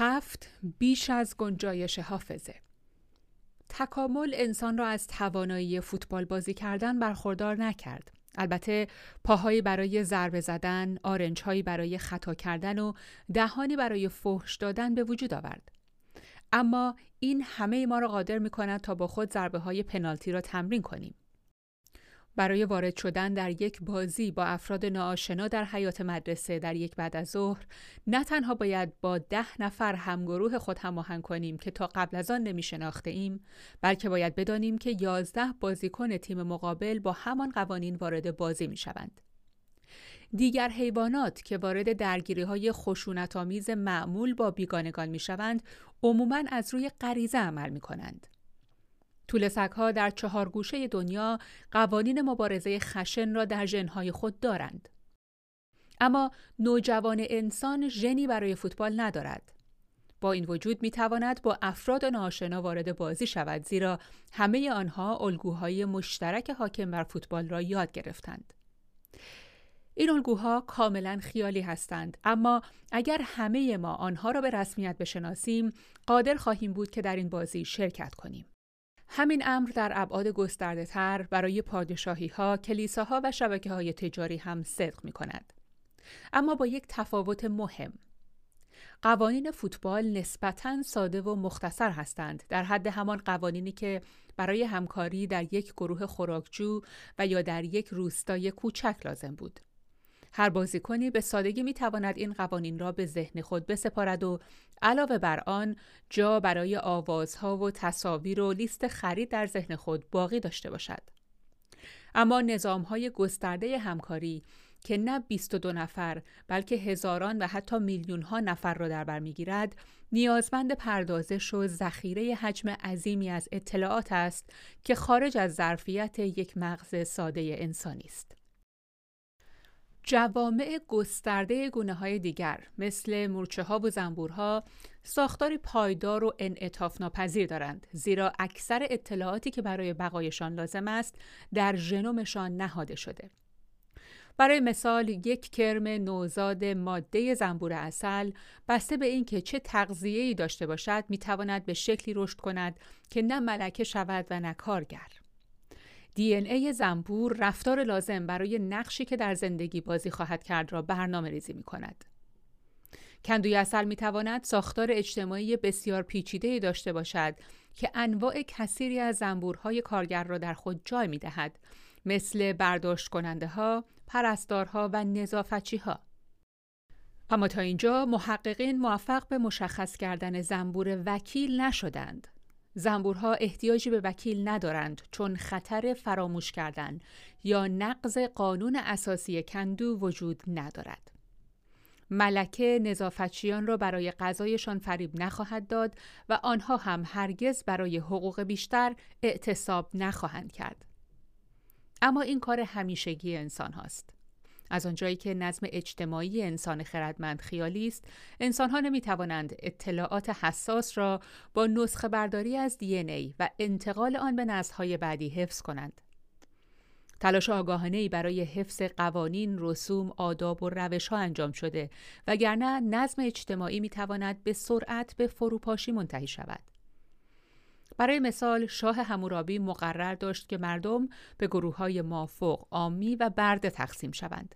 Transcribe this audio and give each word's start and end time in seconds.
هفت 0.00 0.48
بیش 0.78 1.10
از 1.10 1.36
گنجایش 1.36 1.98
حافظه 1.98 2.54
تکامل 3.68 4.30
انسان 4.34 4.78
را 4.78 4.86
از 4.86 5.06
توانایی 5.06 5.80
فوتبال 5.80 6.24
بازی 6.24 6.54
کردن 6.54 6.98
برخوردار 6.98 7.56
نکرد. 7.56 8.12
البته 8.34 8.86
پاهایی 9.24 9.62
برای 9.62 10.04
ضربه 10.04 10.40
زدن، 10.40 10.98
آرنجهایی 11.02 11.62
برای 11.62 11.98
خطا 11.98 12.34
کردن 12.34 12.78
و 12.78 12.92
دهانی 13.34 13.76
برای 13.76 14.08
فحش 14.08 14.56
دادن 14.56 14.94
به 14.94 15.04
وجود 15.04 15.34
آورد. 15.34 15.72
اما 16.52 16.96
این 17.18 17.42
همه 17.46 17.86
ما 17.86 17.98
را 17.98 18.08
قادر 18.08 18.38
می 18.38 18.50
کند 18.50 18.80
تا 18.80 18.94
با 18.94 19.06
خود 19.06 19.32
ضربه 19.32 19.58
های 19.58 19.82
پنالتی 19.82 20.32
را 20.32 20.40
تمرین 20.40 20.82
کنیم. 20.82 21.14
برای 22.38 22.64
وارد 22.64 22.96
شدن 22.96 23.34
در 23.34 23.62
یک 23.62 23.82
بازی 23.82 24.30
با 24.30 24.44
افراد 24.44 24.86
ناآشنا 24.86 25.48
در 25.48 25.64
حیات 25.64 26.00
مدرسه 26.00 26.58
در 26.58 26.76
یک 26.76 26.96
بعد 26.96 27.16
از 27.16 27.30
ظهر 27.30 27.66
نه 28.06 28.24
تنها 28.24 28.54
باید 28.54 28.92
با 29.00 29.18
ده 29.18 29.62
نفر 29.62 29.94
همگروه 29.94 30.58
خود 30.58 30.78
هماهنگ 30.78 31.22
کنیم 31.22 31.58
که 31.58 31.70
تا 31.70 31.88
قبل 31.94 32.16
از 32.16 32.30
آن 32.30 32.42
نمی 32.42 32.62
شناخته 32.62 33.10
ایم 33.10 33.40
بلکه 33.80 34.08
باید 34.08 34.34
بدانیم 34.34 34.78
که 34.78 34.96
یازده 35.00 35.52
بازیکن 35.60 36.16
تیم 36.16 36.42
مقابل 36.42 36.98
با 36.98 37.12
همان 37.12 37.50
قوانین 37.50 37.96
وارد 37.96 38.36
بازی 38.36 38.66
می 38.66 38.76
شوند. 38.76 39.20
دیگر 40.36 40.68
حیوانات 40.68 41.42
که 41.42 41.58
وارد 41.58 41.92
درگیری 41.92 42.42
های 42.42 42.72
خشونت 42.72 43.36
آمیز 43.36 43.70
معمول 43.70 44.34
با 44.34 44.50
بیگانگان 44.50 45.08
می 45.08 45.18
شوند 45.18 45.62
عموماً 46.02 46.42
از 46.48 46.74
روی 46.74 46.90
غریزه 47.00 47.38
عمل 47.38 47.68
می 47.68 47.80
کنند. 47.80 48.26
طول 49.28 49.50
ها 49.76 49.92
در 49.92 50.10
چهار 50.10 50.48
گوشه 50.48 50.88
دنیا 50.88 51.38
قوانین 51.72 52.22
مبارزه 52.22 52.78
خشن 52.78 53.34
را 53.34 53.44
در 53.44 53.66
ژنهای 53.66 54.12
خود 54.12 54.40
دارند. 54.40 54.88
اما 56.00 56.30
نوجوان 56.58 57.26
انسان 57.30 57.88
ژنی 57.88 58.26
برای 58.26 58.54
فوتبال 58.54 59.00
ندارد. 59.00 59.52
با 60.20 60.32
این 60.32 60.44
وجود 60.44 60.82
می 60.82 60.90
تواند 60.90 61.42
با 61.42 61.58
افراد 61.62 62.04
ناشنا 62.04 62.62
وارد 62.62 62.96
بازی 62.96 63.26
شود 63.26 63.64
زیرا 63.64 63.98
همه 64.32 64.70
آنها 64.70 65.16
الگوهای 65.16 65.84
مشترک 65.84 66.50
حاکم 66.50 66.90
بر 66.90 67.02
فوتبال 67.02 67.48
را 67.48 67.62
یاد 67.62 67.92
گرفتند. 67.92 68.54
این 69.94 70.10
الگوها 70.10 70.60
کاملا 70.60 71.18
خیالی 71.22 71.60
هستند 71.60 72.18
اما 72.24 72.62
اگر 72.92 73.20
همه 73.24 73.76
ما 73.76 73.94
آنها 73.94 74.30
را 74.30 74.40
به 74.40 74.50
رسمیت 74.50 74.98
بشناسیم 74.98 75.72
قادر 76.06 76.34
خواهیم 76.34 76.72
بود 76.72 76.90
که 76.90 77.02
در 77.02 77.16
این 77.16 77.28
بازی 77.28 77.64
شرکت 77.64 78.14
کنیم. 78.14 78.46
همین 79.08 79.42
امر 79.46 79.70
در 79.74 79.92
ابعاد 79.94 80.28
گسترده 80.28 80.84
تر 80.84 81.22
برای 81.22 81.62
پادشاهی 81.62 82.26
ها، 82.26 82.56
کلیساها 82.56 83.20
و 83.24 83.32
شبکه 83.32 83.72
های 83.72 83.92
تجاری 83.92 84.36
هم 84.36 84.62
صدق 84.62 85.04
می 85.04 85.12
کند. 85.12 85.52
اما 86.32 86.54
با 86.54 86.66
یک 86.66 86.84
تفاوت 86.88 87.44
مهم. 87.44 87.92
قوانین 89.02 89.50
فوتبال 89.50 90.04
نسبتاً 90.04 90.82
ساده 90.82 91.22
و 91.22 91.34
مختصر 91.34 91.90
هستند 91.90 92.42
در 92.48 92.62
حد 92.62 92.86
همان 92.86 93.18
قوانینی 93.18 93.72
که 93.72 94.02
برای 94.36 94.62
همکاری 94.62 95.26
در 95.26 95.54
یک 95.54 95.72
گروه 95.72 96.06
خوراکجو 96.06 96.80
و 97.18 97.26
یا 97.26 97.42
در 97.42 97.64
یک 97.64 97.88
روستای 97.88 98.50
کوچک 98.50 98.96
لازم 99.04 99.34
بود. 99.34 99.60
هر 100.32 100.48
بازیکنی 100.48 101.10
به 101.10 101.20
سادگی 101.20 101.62
می 101.62 101.74
تواند 101.74 102.18
این 102.18 102.32
قوانین 102.32 102.78
را 102.78 102.92
به 102.92 103.06
ذهن 103.06 103.40
خود 103.40 103.66
بسپارد 103.66 104.24
و 104.24 104.38
علاوه 104.82 105.18
بر 105.18 105.42
آن 105.46 105.76
جا 106.10 106.40
برای 106.40 106.76
آوازها 106.76 107.56
و 107.56 107.70
تصاویر 107.70 108.40
و 108.40 108.52
لیست 108.52 108.88
خرید 108.88 109.28
در 109.28 109.46
ذهن 109.46 109.76
خود 109.76 110.10
باقی 110.10 110.40
داشته 110.40 110.70
باشد. 110.70 111.02
اما 112.14 112.40
نظام 112.40 112.82
های 112.82 113.10
گسترده 113.10 113.78
همکاری 113.78 114.44
که 114.84 114.98
نه 114.98 115.20
22 115.20 115.72
نفر 115.72 116.22
بلکه 116.48 116.76
هزاران 116.76 117.38
و 117.38 117.46
حتی 117.46 117.78
میلیون 117.78 118.22
ها 118.22 118.40
نفر 118.40 118.74
را 118.74 118.88
در 118.88 119.04
بر 119.04 119.18
می‌گیرد 119.18 119.76
نیازمند 120.12 120.72
پردازش 120.72 121.54
و 121.54 121.66
ذخیره 121.66 122.34
حجم 122.34 122.68
عظیمی 122.68 123.30
از 123.30 123.48
اطلاعات 123.52 124.12
است 124.12 124.50
که 124.84 124.94
خارج 124.94 125.38
از 125.38 125.54
ظرفیت 125.54 126.18
یک 126.18 126.56
مغز 126.56 127.08
ساده 127.08 127.56
انسانی 127.58 128.04
است. 128.04 128.37
جوامع 130.08 130.80
گسترده 130.88 131.70
گونه 131.70 131.94
های 131.94 132.18
دیگر 132.18 132.60
مثل 132.78 133.26
مورچه 133.26 133.62
ها 133.62 133.80
و 133.82 133.90
زنبورها 133.90 134.64
ساختاری 135.02 135.58
پایدار 135.58 136.24
و 136.24 136.32
انعطاف 136.38 137.00
ناپذیر 137.00 137.46
دارند 137.46 137.86
زیرا 137.92 138.32
اکثر 138.38 138.86
اطلاعاتی 138.90 139.50
که 139.50 139.62
برای 139.62 139.94
بقایشان 139.94 140.54
لازم 140.54 140.88
است 140.88 141.14
در 141.54 141.76
ژنومشان 141.76 142.56
نهاده 142.56 142.94
شده. 142.94 143.30
برای 144.36 144.60
مثال 144.60 145.08
یک 145.08 145.50
کرم 145.50 145.88
نوزاد 145.88 146.64
ماده 146.64 147.34
زنبور 147.34 147.72
اصل 147.72 148.30
بسته 148.68 148.96
به 148.96 149.06
اینکه 149.06 149.40
چه 149.40 149.58
تغذیه‌ای 149.58 150.34
داشته 150.34 150.66
باشد 150.66 151.04
می‌تواند 151.08 151.64
به 151.64 151.74
شکلی 151.74 152.14
رشد 152.14 152.40
کند 152.40 152.80
که 153.10 153.22
نه 153.22 153.40
ملکه 153.40 153.84
شود 153.84 154.26
و 154.30 154.40
نه 154.40 154.54
کارگر. 154.54 155.27
دی 156.18 156.34
ای 156.34 156.72
زنبور 156.72 157.36
رفتار 157.38 157.84
لازم 157.84 158.26
برای 158.26 158.58
نقشی 158.58 159.04
که 159.04 159.16
در 159.16 159.34
زندگی 159.34 159.80
بازی 159.80 160.10
خواهد 160.10 160.42
کرد 160.42 160.72
را 160.72 160.82
برنامه 160.82 161.30
ریزی 161.30 161.52
می 161.52 161.62
کند. 161.62 162.04
کندوی 163.24 163.56
اصل 163.56 163.84
می 163.84 163.96
تواند 163.96 164.44
ساختار 164.44 164.88
اجتماعی 164.90 165.56
بسیار 165.56 166.02
پیچیده 166.02 166.58
داشته 166.58 166.92
باشد 166.92 167.34
که 167.74 167.90
انواع 167.94 168.42
کثیری 168.42 168.98
از 169.00 169.16
زنبورهای 169.16 169.82
کارگر 169.82 170.24
را 170.24 170.38
در 170.38 170.54
خود 170.54 170.80
جای 170.84 171.06
می 171.06 171.18
دهد 171.18 171.58
مثل 172.04 172.52
برداشت 172.52 173.08
کننده 173.08 173.46
ها، 173.46 173.84
پرستارها 174.06 174.90
و 174.92 175.04
نظافتچی 175.04 175.76
ها. 175.76 176.00
اما 177.30 177.48
تا 177.48 177.60
اینجا 177.60 178.06
محققین 178.06 178.78
موفق 178.78 179.28
به 179.28 179.38
مشخص 179.38 179.96
کردن 179.96 180.42
زنبور 180.42 181.02
وکیل 181.06 181.60
نشدند. 181.60 182.28
زنبورها 182.78 183.34
احتیاجی 183.34 183.90
به 183.90 184.00
وکیل 184.00 184.48
ندارند 184.48 185.02
چون 185.10 185.36
خطر 185.36 185.94
فراموش 185.94 186.52
کردن 186.52 186.98
یا 187.44 187.66
نقض 187.66 188.18
قانون 188.18 188.76
اساسی 188.76 189.42
کندو 189.42 189.98
وجود 190.00 190.42
ندارد. 190.46 191.10
ملکه 192.10 192.78
نظافتچیان 192.82 193.66
را 193.66 193.76
برای 193.76 194.10
غذایشان 194.10 194.78
فریب 194.78 195.22
نخواهد 195.22 195.66
داد 195.66 195.94
و 196.28 196.40
آنها 196.42 196.76
هم 196.76 197.02
هرگز 197.06 197.64
برای 197.64 197.98
حقوق 197.98 198.42
بیشتر 198.42 198.94
اعتصاب 199.22 199.90
نخواهند 199.94 200.52
کرد. 200.52 200.84
اما 202.02 202.20
این 202.20 202.40
کار 202.40 202.60
همیشگی 202.60 203.36
انسان 203.36 203.72
هاست. 203.72 204.17
از 204.70 204.86
آنجایی 204.86 205.16
که 205.16 205.34
نظم 205.34 205.66
اجتماعی 205.72 206.42
انسان 206.42 206.82
خردمند 206.82 207.40
خیالی 207.40 207.86
است 207.86 208.04
انسانها 208.40 208.80
نمی 208.80 209.00
توانند 209.00 209.54
اطلاعات 209.58 210.30
حساس 210.30 210.98
را 210.98 211.20
با 211.54 211.66
نسخه 211.66 212.08
برداری 212.08 212.56
از 212.56 212.78
دی 212.78 212.96
ای 212.96 213.34
و 213.38 213.50
انتقال 213.58 214.16
آن 214.16 214.36
به 214.36 214.44
نسل‌های 214.44 214.96
بعدی 214.96 215.28
حفظ 215.28 215.62
کنند 215.62 216.00
تلاش 217.20 217.48
آگاهانه 217.48 218.08
برای 218.08 218.40
حفظ 218.40 218.82
قوانین، 218.82 219.56
رسوم، 219.58 220.12
آداب 220.16 220.62
و 220.62 220.68
روش 220.68 221.08
ها 221.08 221.16
انجام 221.16 221.52
شده 221.52 221.90
وگرنه 222.26 222.80
نظم 222.80 223.22
اجتماعی 223.22 223.80
می 223.80 223.88
تواند 223.88 224.44
به 224.44 224.52
سرعت 224.52 225.14
به 225.16 225.26
فروپاشی 225.26 225.92
منتهی 225.92 226.26
شود. 226.26 226.60
برای 227.96 228.18
مثال 228.18 228.66
شاه 228.66 228.96
همورابی 229.02 229.58
مقرر 229.58 230.14
داشت 230.14 230.48
که 230.48 230.58
مردم 230.58 231.08
به 231.38 231.46
گروه 231.46 231.76
های 231.76 232.02
مافوق، 232.02 232.66
آمی 232.70 233.16
و 233.16 233.30
برده 233.30 233.70
تقسیم 233.70 234.12
شوند. 234.12 234.54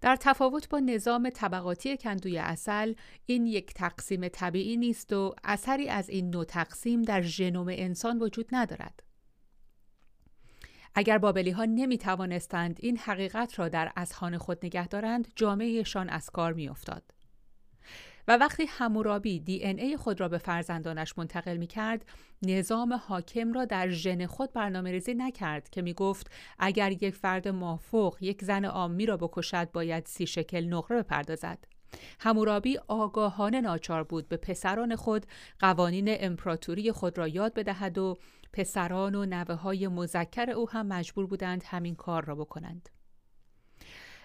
در 0.00 0.16
تفاوت 0.16 0.68
با 0.68 0.80
نظام 0.80 1.30
طبقاتی 1.30 1.96
کندوی 1.96 2.38
اصل 2.38 2.94
این 3.26 3.46
یک 3.46 3.74
تقسیم 3.74 4.28
طبیعی 4.28 4.76
نیست 4.76 5.12
و 5.12 5.34
اثری 5.44 5.88
از 5.88 6.08
این 6.08 6.30
نوع 6.30 6.44
تقسیم 6.44 7.02
در 7.02 7.22
ژنوم 7.22 7.68
انسان 7.70 8.18
وجود 8.18 8.48
ندارد. 8.52 9.02
اگر 10.94 11.18
بابلی 11.18 11.50
ها 11.50 11.64
نمی 11.64 11.98
توانستند 11.98 12.78
این 12.82 12.96
حقیقت 12.96 13.58
را 13.58 13.68
در 13.68 13.92
اذهان 13.96 14.38
خود 14.38 14.66
نگه 14.66 14.88
دارند 14.88 15.28
جامعهشان 15.36 16.08
از 16.08 16.30
کار 16.30 16.52
می 16.52 16.68
افتاد. 16.68 17.13
و 18.28 18.36
وقتی 18.36 18.66
همورابی 18.68 19.40
دی 19.40 19.64
ان 19.64 19.78
ای 19.78 19.96
خود 19.96 20.20
را 20.20 20.28
به 20.28 20.38
فرزندانش 20.38 21.18
منتقل 21.18 21.56
می 21.56 21.66
کرد 21.66 22.04
نظام 22.42 22.92
حاکم 22.92 23.52
را 23.52 23.64
در 23.64 23.88
ژن 23.88 24.26
خود 24.26 24.52
برنامه 24.52 24.90
ریزی 24.92 25.14
نکرد 25.14 25.70
که 25.70 25.82
می 25.82 25.94
گفت 25.94 26.30
اگر 26.58 26.92
یک 26.92 27.10
فرد 27.10 27.48
مافوق 27.48 28.16
یک 28.20 28.44
زن 28.44 28.64
آمی 28.64 29.06
را 29.06 29.16
بکشد 29.16 29.72
باید 29.72 30.06
سی 30.06 30.26
شکل 30.26 30.64
نقره 30.64 31.02
بپردازد 31.02 31.58
همورابی 32.20 32.78
آگاهانه 32.88 33.60
ناچار 33.60 34.02
بود 34.04 34.28
به 34.28 34.36
پسران 34.36 34.96
خود 34.96 35.26
قوانین 35.58 36.06
امپراتوری 36.08 36.92
خود 36.92 37.18
را 37.18 37.28
یاد 37.28 37.54
بدهد 37.54 37.98
و 37.98 38.16
پسران 38.52 39.14
و 39.14 39.26
نوه 39.26 39.54
های 39.54 39.88
مذکر 39.88 40.50
او 40.50 40.70
هم 40.70 40.86
مجبور 40.86 41.26
بودند 41.26 41.64
همین 41.66 41.94
کار 41.94 42.24
را 42.24 42.34
بکنند. 42.34 42.88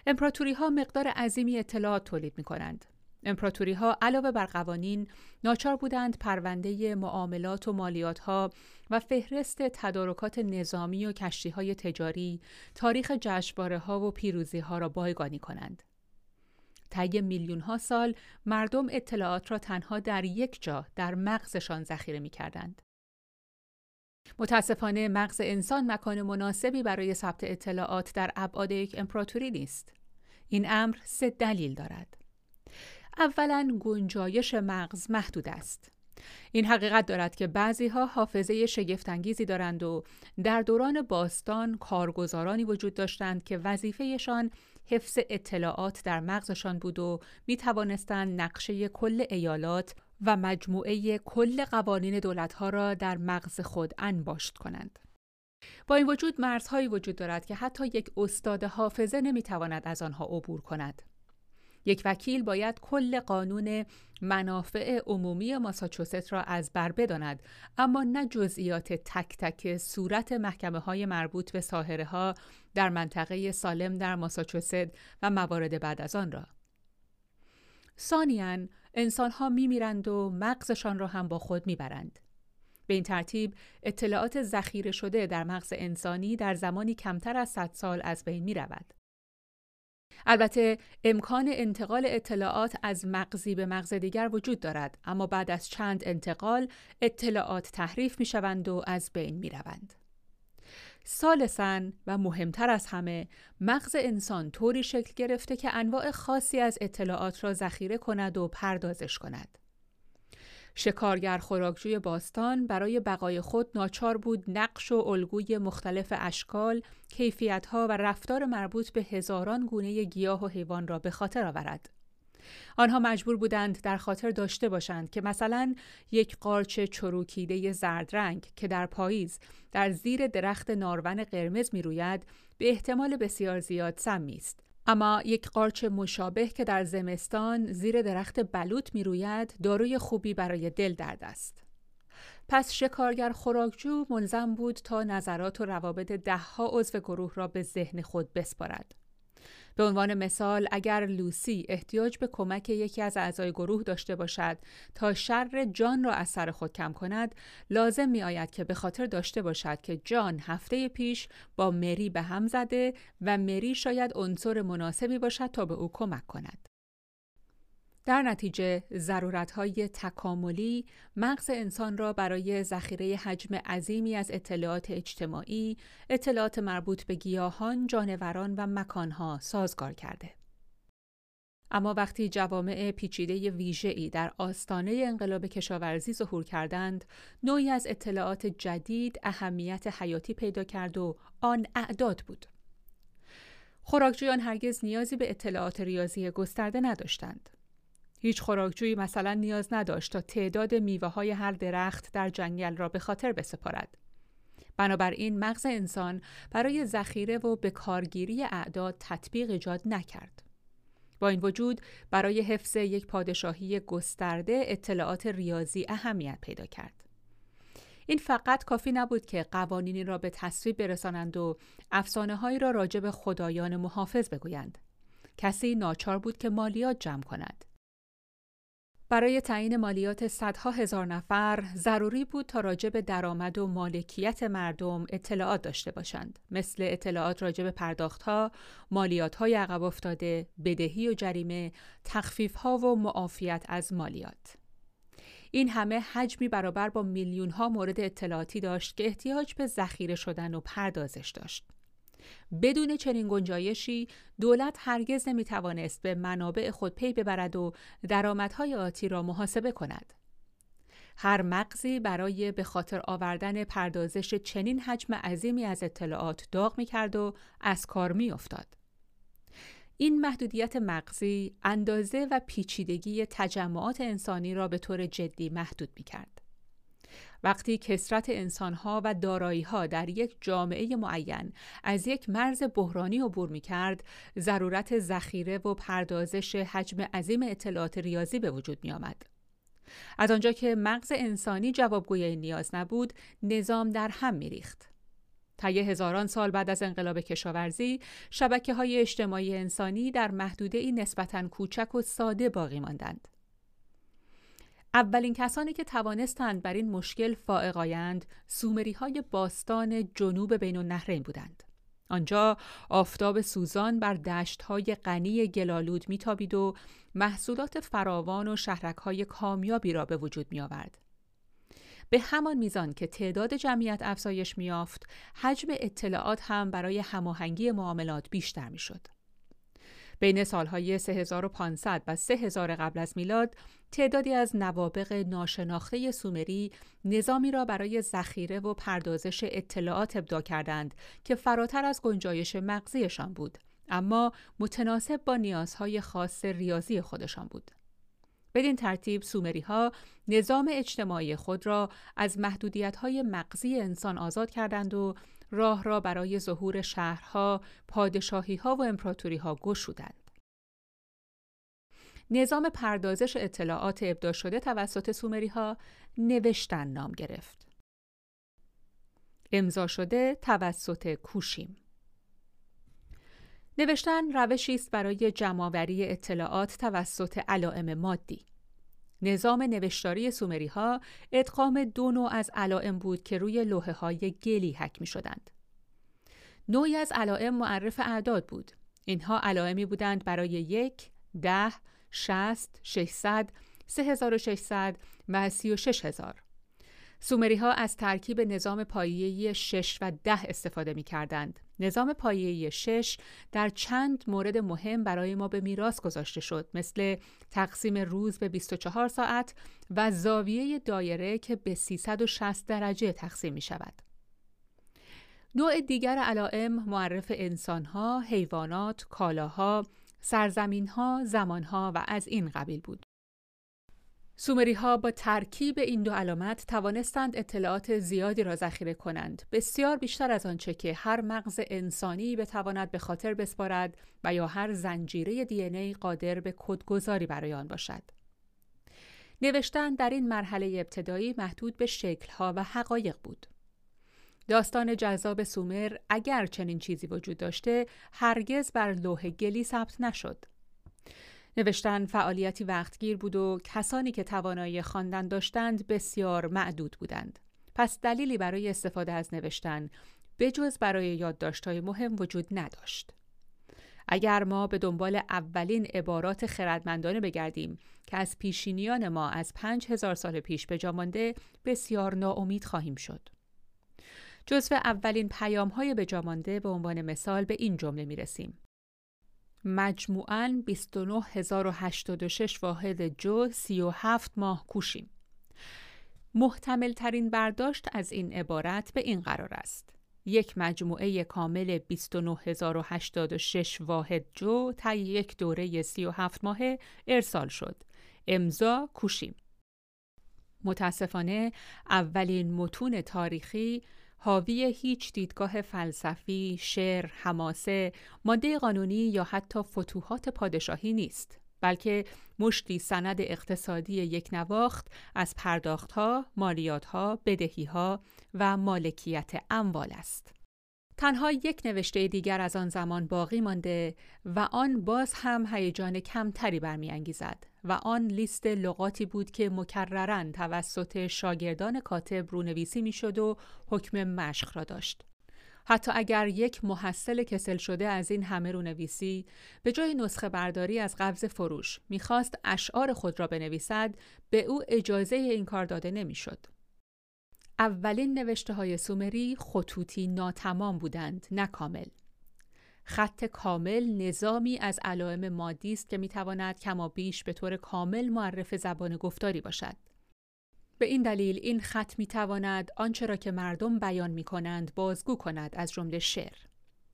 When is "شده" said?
84.92-85.28, 364.32-364.60, 369.88-370.36, 537.58-537.88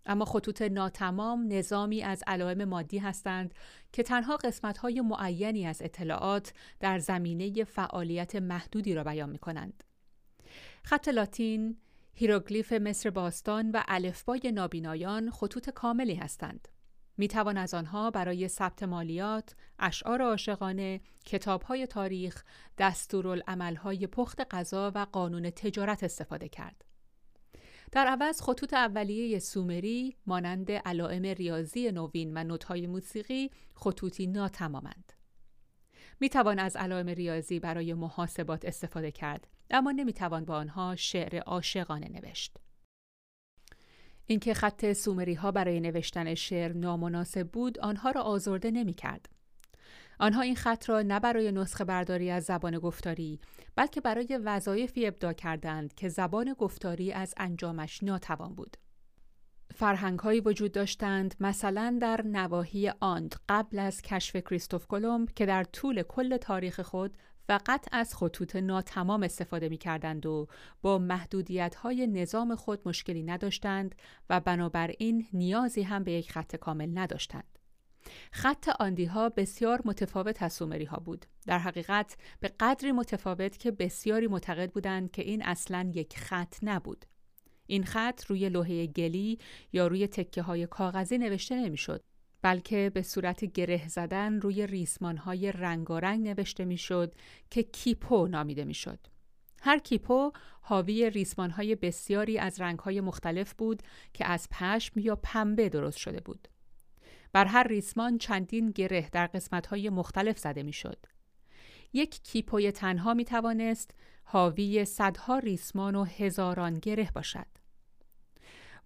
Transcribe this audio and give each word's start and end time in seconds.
اما 0.06 0.26
خطوط 0.26 0.62
ناتمام 0.62 1.54
نظامی 1.54 2.04
از 2.04 2.24
علائم 2.28 2.66
مادی 2.66 2.98
هستند 2.98 3.54
که 3.92 4.04
تنها 4.04 4.38
قسمت‌های 4.38 5.02
معینی 5.02 5.68
از 5.68 5.82
اطلاعات 5.82 6.54
در 6.80 7.00
زمینه 7.00 7.64
فعالیت 7.64 8.36
محدودی 8.36 8.94
را 8.94 9.04
بیان 9.04 9.30
می 9.30 9.40
کنند. 9.40 9.84
خط 10.88 11.08
لاتین، 11.08 11.78
هیروگلیف 12.14 12.74
مصر 12.74 13.10
باستان 13.10 13.72
و 13.72 13.84
الفبای 13.88 14.52
نابینایان 14.54 15.32
خطوط 15.32 15.70
کاملی 15.70 16.16
هستند. 16.16 16.68
می 17.18 17.28
توان 17.28 17.58
از 17.58 17.74
آنها 17.74 18.12
برای 18.12 18.48
ثبت 18.48 18.84
مالیات، 18.84 19.56
اشعار 19.80 20.22
عاشقانه، 20.22 21.02
کتابهای 21.26 21.88
تاریخ، 21.88 22.44
دستورالعملهای 22.78 24.08
پخت 24.08 24.56
غذا 24.56 24.92
و 24.96 25.06
قانون 25.12 25.50
تجارت 25.50 26.04
استفاده 26.04 26.50
کرد. 26.50 26.86
در 27.92 28.08
عوض 28.08 28.42
خطوط 28.42 28.74
اولیه 28.74 29.40
سومری 29.40 30.16
مانند 30.26 30.72
علائم 30.72 31.24
ریاضی 31.24 31.92
نوین 31.92 32.38
و 32.38 32.44
نوتهای 32.44 32.88
موسیقی 32.88 33.52
خطوطی 33.74 34.28
ناتمامند. 34.28 35.14
می 36.20 36.30
توان 36.30 36.60
از 36.60 36.76
علائم 36.76 37.08
ریاضی 37.08 37.60
برای 37.60 37.94
محاسبات 37.94 38.66
استفاده 38.66 39.12
کرد 39.12 39.48
اما 39.70 39.92
نمی 39.92 40.14
توان 40.14 40.46
با 40.46 40.56
آنها 40.56 40.96
شعر 40.96 41.40
عاشقانه 41.40 42.10
نوشت. 42.10 42.58
اینکه 44.26 44.54
خط 44.54 44.94
سومری 44.94 45.34
ها 45.34 45.52
برای 45.52 45.80
نوشتن 45.80 46.36
شعر 46.36 46.74
نامناسب 46.74 47.48
بود 47.48 47.80
آنها 47.80 48.12
را 48.12 48.22
آزرده 48.22 48.72
نمی 48.72 48.94
کرد. 48.94 49.30
آنها 50.20 50.42
این 50.42 50.56
خط 50.56 50.90
را 50.90 51.02
نه 51.02 51.20
برای 51.20 51.52
نسخه 51.52 51.84
برداری 51.84 52.32
از 52.32 52.44
زبان 52.44 52.80
گفتاری 52.80 53.40
بلکه 53.76 54.02
برای 54.02 54.40
وظایفی 54.44 55.08
ابدا 55.08 55.34
کردند 55.34 55.94
که 55.94 56.10
زبان 56.10 56.54
گفتاری 56.54 57.14
از 57.14 57.34
انجامش 57.38 58.04
ناتوان 58.04 58.56
بود. 58.56 58.78
فرهنگ 59.76 60.20
هایی 60.20 60.40
وجود 60.40 60.72
داشتند 60.72 61.36
مثلا 61.40 61.98
در 62.02 62.22
نواحی 62.22 62.90
آند 63.00 63.36
قبل 63.50 63.80
از 63.80 64.02
کشف 64.02 64.36
کریستوف 64.36 64.88
کلمب 64.88 65.32
که 65.32 65.46
در 65.46 65.64
طول 65.64 66.04
کل 66.04 66.38
تاریخ 66.38 66.80
خود 66.82 67.18
فقط 67.48 67.86
از 67.92 68.16
خطوط 68.16 68.56
ناتمام 68.56 69.24
استفاده 69.24 69.70
می 69.70 69.78
کردند 69.78 70.26
و 70.26 70.48
با 70.82 70.98
محدودیت 70.98 71.76
های 71.76 72.08
نظام 72.08 72.56
خود 72.56 72.82
مشکلی 72.86 73.24
نداشتند 73.24 73.96
و 74.30 74.40
بنابراین 74.40 75.28
نیازی 75.34 75.82
هم 75.82 76.04
به 76.04 76.12
یک 76.12 76.32
خط 76.32 76.56
کامل 76.56 76.98
نداشتند. 76.98 77.60
خط 78.32 78.70
آندی 78.80 79.06
ها 79.06 79.30
بسیار 79.30 79.82
متفاوت 79.86 80.44
از 80.44 80.54
سومری 80.54 80.86
ها 80.86 80.98
بود. 80.98 81.26
در 81.48 81.60
حقیقت 81.60 82.18
به 82.40 82.52
قدری 82.60 82.92
متفاوت 82.92 83.58
که 83.58 83.72
بسیاری 83.72 84.28
معتقد 84.28 84.72
بودند 84.72 85.12
که 85.12 85.22
این 85.22 85.44
اصلا 85.44 85.92
یک 85.94 86.18
خط 86.18 86.56
نبود. 86.64 87.06
این 87.68 87.84
خط 87.84 88.26
روی 88.26 88.50
لوحه 88.50 88.88
گلی 88.88 89.40
یا 89.74 89.88
روی 89.88 90.08
تکه 90.08 90.42
های 90.42 90.68
کاغذی 90.68 91.18
نوشته 91.18 91.56
نمی‌شد 91.56 92.04
بلکه 92.46 92.92
به 92.94 93.02
صورت 93.02 93.46
گره 93.46 93.88
زدن 93.88 94.42
روی 94.42 94.68
ریسمان 94.68 95.18
های 95.18 95.52
رنگارنگ 95.52 96.28
نوشته 96.28 96.66
می‌شد 96.66 97.16
که 97.50 97.64
کیپو 97.64 98.28
نامیده 98.28 98.66
می‌شد. 98.66 99.00
هر 99.62 99.80
کیپو 99.80 100.32
حاوی 100.62 101.10
ریسمان 101.10 101.50
های 101.50 101.76
بسیاری 101.76 102.40
از 102.40 102.62
رنگ 102.62 102.80
های 102.80 103.02
مختلف 103.02 103.54
بود 103.54 103.84
که 104.14 104.26
از 104.26 104.48
پشم 104.52 105.00
یا 105.00 105.16
پنبه 105.16 105.70
درست 105.70 105.98
شده 105.98 106.20
بود. 106.20 106.48
بر 107.34 107.46
هر 107.46 107.64
ریسمان 107.68 108.18
چندین 108.18 108.72
گره 108.72 109.10
در 109.12 109.28
قسمت 109.28 109.68
های 109.68 109.90
مختلف 109.90 110.40
زده 110.40 110.64
می‌شد. 110.64 111.06
یک 111.94 112.24
کیپوی 112.24 112.72
تنها 112.72 113.14
می 113.14 113.26
توانست 113.26 113.92
حاوی 114.24 114.86
صدها 114.86 115.40
ریسمان 115.40 115.96
و 115.96 116.04
هزاران 116.04 116.74
گره 116.74 117.12
باشد. 117.16 117.65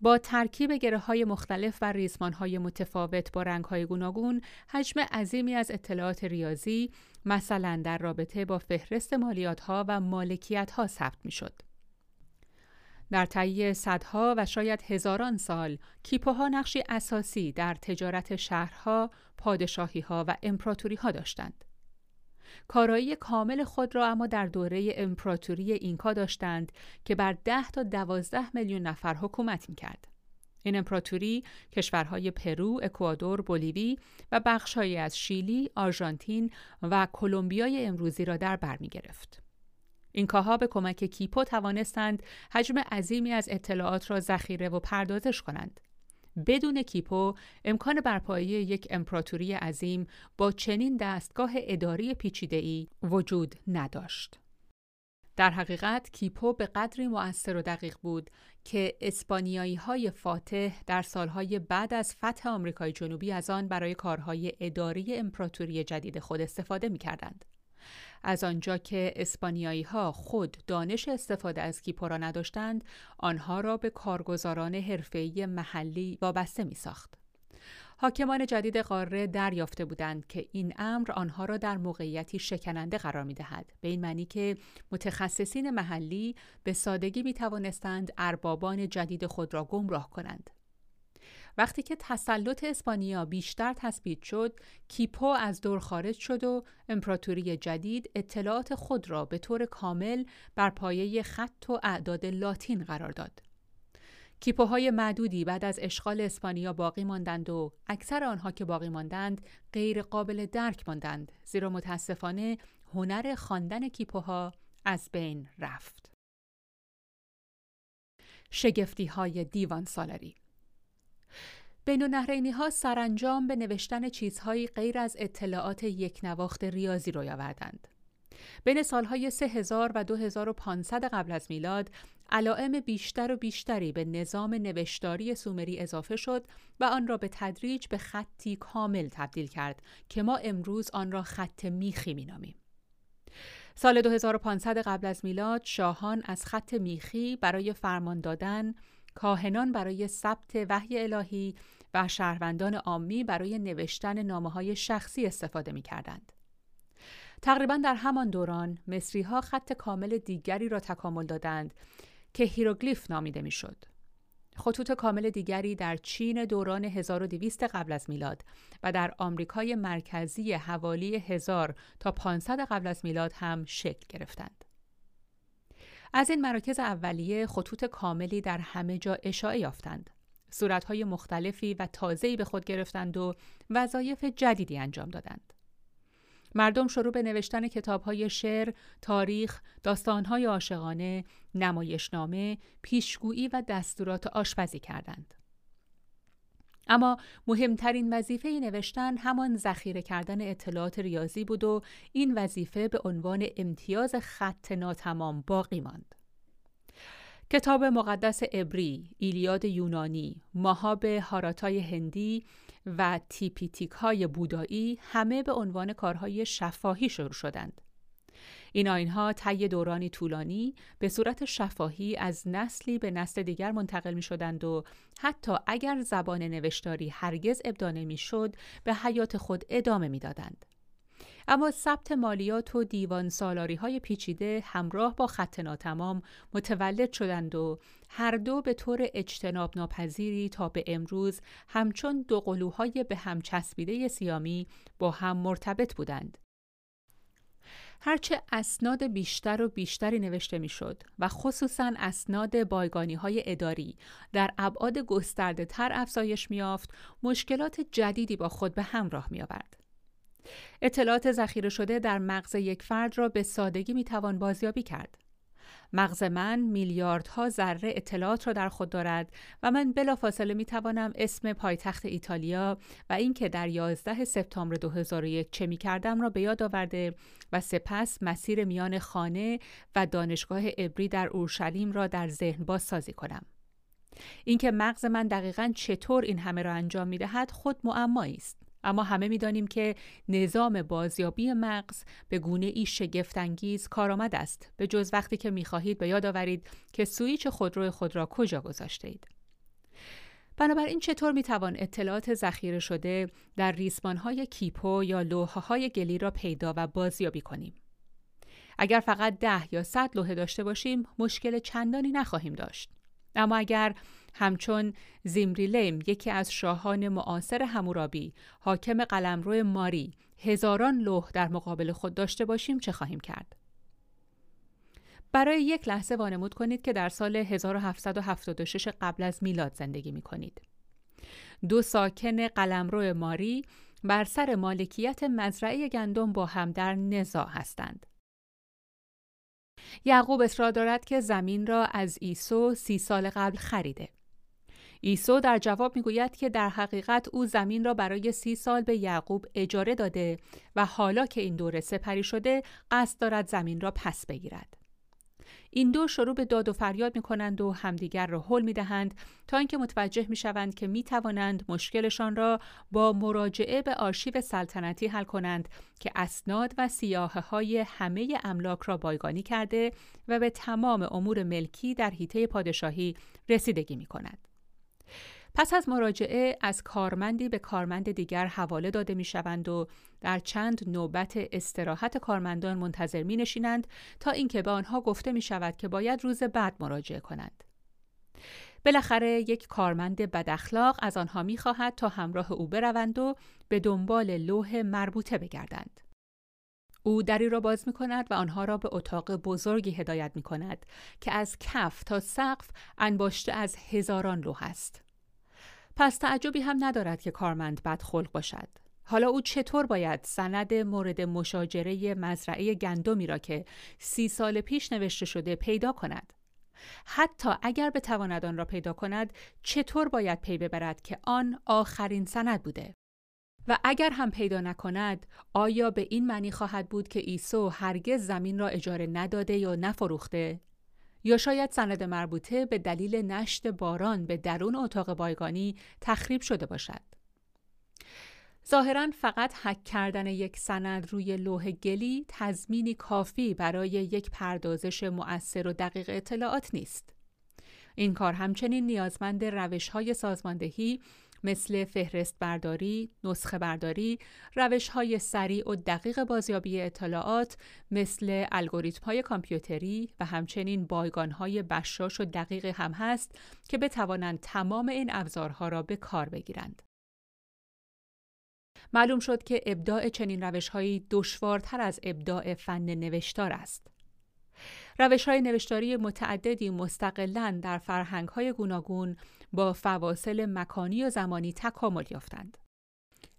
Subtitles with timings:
[0.02, 5.56] با ترکیب گره های مختلف و ریزمان های متفاوت با رنگ های گوناگون حجم عظیمی
[5.56, 6.92] از اطلاعات ریاضی
[7.26, 11.54] مثلا در رابطه با فهرست مالیات ها و مالکیت ها ثبت می شد.
[13.12, 20.26] در طی صدها و شاید هزاران سال کیپوها نقشی اساسی در تجارت شهرها، پادشاهی ها
[20.28, 21.66] و امپراتوری ها داشتند.
[22.68, 26.72] کارایی کامل خود را اما در دوره امپراتوری اینکا داشتند
[27.06, 30.08] که بر ده تا دوازده میلیون نفر حکومت می‌کرد.
[30.64, 33.98] این امپراتوری کشورهای پرو، اکوادور، بولیوی
[34.32, 36.52] و بخشهایی از شیلی، آرژانتین
[36.82, 39.44] و کلمبیای امروزی را در بر می گرفت.
[40.12, 45.80] اینکاها به کمک کیپو توانستند حجم عظیمی از اطلاعات را ذخیره و پردازش کنند.
[46.48, 47.34] بدون کیپو
[47.66, 50.08] امکان برپایی یک امپراتوری عظیم
[50.38, 54.40] با چنین دستگاه اداری پیچیده‌ای وجود نداشت.
[55.40, 58.30] در حقیقت کیپو به قدری مؤثر و دقیق بود
[58.64, 64.54] که اسپانیایی های فاتح در سالهای بعد از فتح آمریکای جنوبی از آن برای کارهای
[64.60, 67.46] اداری امپراتوری جدید خود استفاده می کردند.
[68.24, 72.84] از آنجا که اسپانیایی ها خود دانش استفاده از کیپو را نداشتند،
[73.18, 77.14] آنها را به کارگزاران حرفه‌ای محلی وابسته می ساخت.
[77.98, 83.34] حاکمان جدید قاره دریافته بودند که این امر آنها را در موقعیتی شکننده قرار می
[83.34, 83.74] دهد.
[83.82, 84.58] به این معنی که
[84.92, 90.50] متخصصین محلی به سادگی می توانستند اربابان جدید خود را گمراه کنند.
[91.60, 98.12] وقتی که تسلط اسپانیا بیشتر تثبیت شد، کیپو از دور خارج شد و امپراتوری جدید
[98.16, 100.24] اطلاعات خود را به طور کامل
[100.56, 103.40] بر پایه خط و اعداد لاتین قرار داد.
[104.40, 109.42] کیپوهای معدودی بعد از اشغال اسپانیا باقی ماندند و اکثر آنها که باقی ماندند
[109.74, 112.58] غیر قابل درک ماندند زیرا متاسفانه
[112.94, 114.52] هنر خواندن کیپوها
[114.86, 116.12] از بین رفت.
[118.52, 120.39] شگفتی های دیوان سالاری
[121.90, 127.88] بین النهرینی ها سرانجام به نوشتن چیزهایی غیر از اطلاعات یک نواخت ریاضی روی آوردند.
[128.64, 131.90] بین سالهای 3000 و 2500 قبل از میلاد
[132.32, 136.46] علائم بیشتر و بیشتری به نظام نوشتاری سومری اضافه شد
[136.80, 141.22] و آن را به تدریج به خطی کامل تبدیل کرد که ما امروز آن را
[141.22, 142.56] خط میخی مینامیم.
[143.76, 148.74] سال 2500 قبل از میلاد شاهان از خط میخی برای فرمان دادن
[149.16, 151.56] کاهنان برای ثبت وحی الهی
[151.94, 156.32] و شهروندان عامی برای نوشتن نامه های شخصی استفاده می کردند.
[157.42, 161.74] تقریبا در همان دوران مصری ها خط کامل دیگری را تکامل دادند
[162.34, 163.86] که هیروگلیف نامیده می‌شد.
[164.56, 168.46] خطوط کامل دیگری در چین دوران 1200 قبل از میلاد
[168.84, 174.66] و در آمریکای مرکزی حوالی 1000 تا 500 قبل از میلاد هم شکل گرفتند.
[176.14, 180.10] از این مراکز اولیه خطوط کاملی در همه جا اشاعه یافتند.
[180.52, 183.36] صورتهای مختلفی و تازه‌ای به خود گرفتند و
[183.70, 185.54] وظایف جدیدی انجام دادند.
[186.56, 191.24] مردم شروع به نوشتن کتابهای شعر، تاریخ، داستانهای عاشقانه،
[191.56, 195.34] نمایشنامه، پیشگویی و دستورات آشپزی کردند.
[196.88, 201.82] اما مهمترین وظیفه نوشتن همان ذخیره کردن اطلاعات ریاضی بود و
[202.12, 206.16] این وظیفه به عنوان امتیاز خط ناتمام باقی ماند.
[207.52, 212.46] کتاب مقدس عبری، ایلیاد یونانی، ماهاب هاراتای هندی
[212.86, 217.82] و تیپیتیک های بودایی همه به عنوان کارهای شفاهی شروع شدند.
[218.72, 224.22] این آینها طی دورانی طولانی به صورت شفاهی از نسلی به نسل دیگر منتقل می
[224.22, 224.84] شدند و
[225.20, 230.66] حتی اگر زبان نوشتاری هرگز ابدا نمی شد به حیات خود ادامه می دادند.
[231.52, 236.22] اما ثبت مالیات و دیوان سالاری های پیچیده همراه با خط ناتمام
[236.54, 243.06] متولد شدند و هر دو به طور اجتناب ناپذیری تا به امروز همچون دو قلوهای
[243.10, 244.68] به هم چسبیده سیامی
[245.00, 246.38] با هم مرتبط بودند.
[248.02, 253.96] هرچه اسناد بیشتر و بیشتری نوشته می‌شد و خصوصا اسناد بایگانی های اداری
[254.34, 259.79] در ابعاد گسترده تر افزایش میافت مشکلات جدیدی با خود به همراه می آورد.
[260.82, 265.18] اطلاعات ذخیره شده در مغز یک فرد را به سادگی می توان بازیابی کرد.
[265.94, 269.32] مغز من میلیاردها ذره اطلاعات را در خود دارد
[269.64, 272.78] و من بلافاصله می توانم اسم پایتخت ایتالیا
[273.10, 277.14] و اینکه در 11 سپتامبر 2001 چه می کردم را به یاد آورده
[277.54, 279.60] و سپس مسیر میان خانه
[279.96, 283.46] و دانشگاه ابری در اورشلیم را در ذهن بازسازی کنم.
[284.46, 288.69] اینکه مغز من دقیقا چطور این همه را انجام می دهد خود معمایی است.
[288.84, 289.96] اما همه می‌دانیم که
[290.30, 296.08] نظام بازیابی مغز به گونه ای شگفتانگیز کارآمد است به جز وقتی که می‌خواهید به
[296.08, 299.28] یاد آورید که سویچ خودرو خود را کجا گذاشته اید.
[300.58, 306.32] بنابراین چطور می‌توان اطلاعات ذخیره شده در ریسمان های کیپو یا لوحه های گلی را
[306.32, 307.74] پیدا و بازیابی کنیم؟
[308.78, 312.92] اگر فقط ده یا صد لوحه داشته باشیم مشکل چندانی نخواهیم داشت.
[313.36, 313.96] اما اگر
[314.34, 322.14] همچون زیمریلیم یکی از شاهان معاصر همورابی حاکم قلمرو ماری هزاران لوح در مقابل خود
[322.14, 323.56] داشته باشیم چه خواهیم کرد؟
[325.32, 330.62] برای یک لحظه وانمود کنید که در سال 1776 قبل از میلاد زندگی می کنید.
[331.70, 333.66] دو ساکن قلمرو ماری
[334.04, 338.06] بر سر مالکیت مزرعه گندم با هم در نزاع هستند.
[340.06, 344.10] یعقوب اصرار دارد که زمین را از ایسو سی سال قبل خریده.
[345.02, 349.46] ایسو در جواب می‌گوید که در حقیقت او زمین را برای سی سال به یعقوب
[349.56, 350.38] اجاره داده
[350.76, 354.80] و حالا که این دوره سپری شده قصد دارد زمین را پس بگیرد.
[355.72, 359.14] این دو شروع به داد و فریاد می کنند و همدیگر را حل می دهند
[359.48, 362.60] تا اینکه متوجه می شوند که می توانند مشکلشان را
[362.92, 368.98] با مراجعه به آرشیو سلطنتی حل کنند که اسناد و سیاهه های همه املاک را
[368.98, 369.92] بایگانی کرده
[370.28, 373.16] و به تمام امور ملکی در حیطه پادشاهی
[373.50, 374.49] رسیدگی می کند.
[375.60, 379.88] پس از مراجعه از کارمندی به کارمند دیگر حواله داده می شوند و
[380.22, 383.88] در چند نوبت استراحت کارمندان منتظر می نشینند
[384.20, 387.64] تا اینکه به آنها گفته می شود که باید روز بعد مراجعه کنند.
[388.86, 393.36] بالاخره یک کارمند بداخلاق از آنها می خواهد تا همراه او بروند و
[393.68, 396.00] به دنبال لوح مربوطه بگردند.
[397.04, 400.86] او دری را باز می کند و آنها را به اتاق بزرگی هدایت می کند
[401.22, 405.09] که از کف تا سقف انباشته از هزاران لوح است.
[406.00, 408.68] پس تعجبی هم ندارد که کارمند بدخلق باشد.
[409.04, 413.66] حالا او چطور باید سند مورد مشاجره مزرعه گندمی را که
[413.98, 416.34] سی سال پیش نوشته شده پیدا کند؟
[417.06, 419.34] حتی اگر بتواند آن را پیدا کند
[419.64, 422.96] چطور باید پی ببرد که آن آخرین سند بوده؟
[423.68, 428.60] و اگر هم پیدا نکند آیا به این معنی خواهد بود که ایسو هرگز زمین
[428.60, 430.60] را اجاره نداده یا نفروخته
[431.24, 437.02] یا شاید سند مربوطه به دلیل نشت باران به درون اتاق بایگانی تخریب شده باشد.
[438.70, 445.68] ظاهرا فقط حک کردن یک سند روی لوح گلی تضمینی کافی برای یک پردازش مؤثر
[445.68, 447.14] و دقیق اطلاعات نیست.
[447.96, 451.02] این کار همچنین نیازمند روش های سازماندهی
[451.44, 454.20] مثل فهرست برداری، نسخه برداری،
[454.56, 457.58] روش های سریع و دقیق بازیابی اطلاعات
[457.92, 463.36] مثل الگوریتم های کامپیوتری و همچنین بایگان های بشاش و دقیق هم هست
[463.70, 466.82] که بتوانند تمام این ابزارها را به کار بگیرند.
[468.94, 473.88] معلوم شد که ابداع چنین روشهایی دشوارتر از ابداع فن نوشتار است.
[475.00, 479.18] روش های نوشتاری متعددی مستقلا در فرهنگ های گوناگون
[479.54, 482.58] با فواصل مکانی و زمانی تکامل یافتند.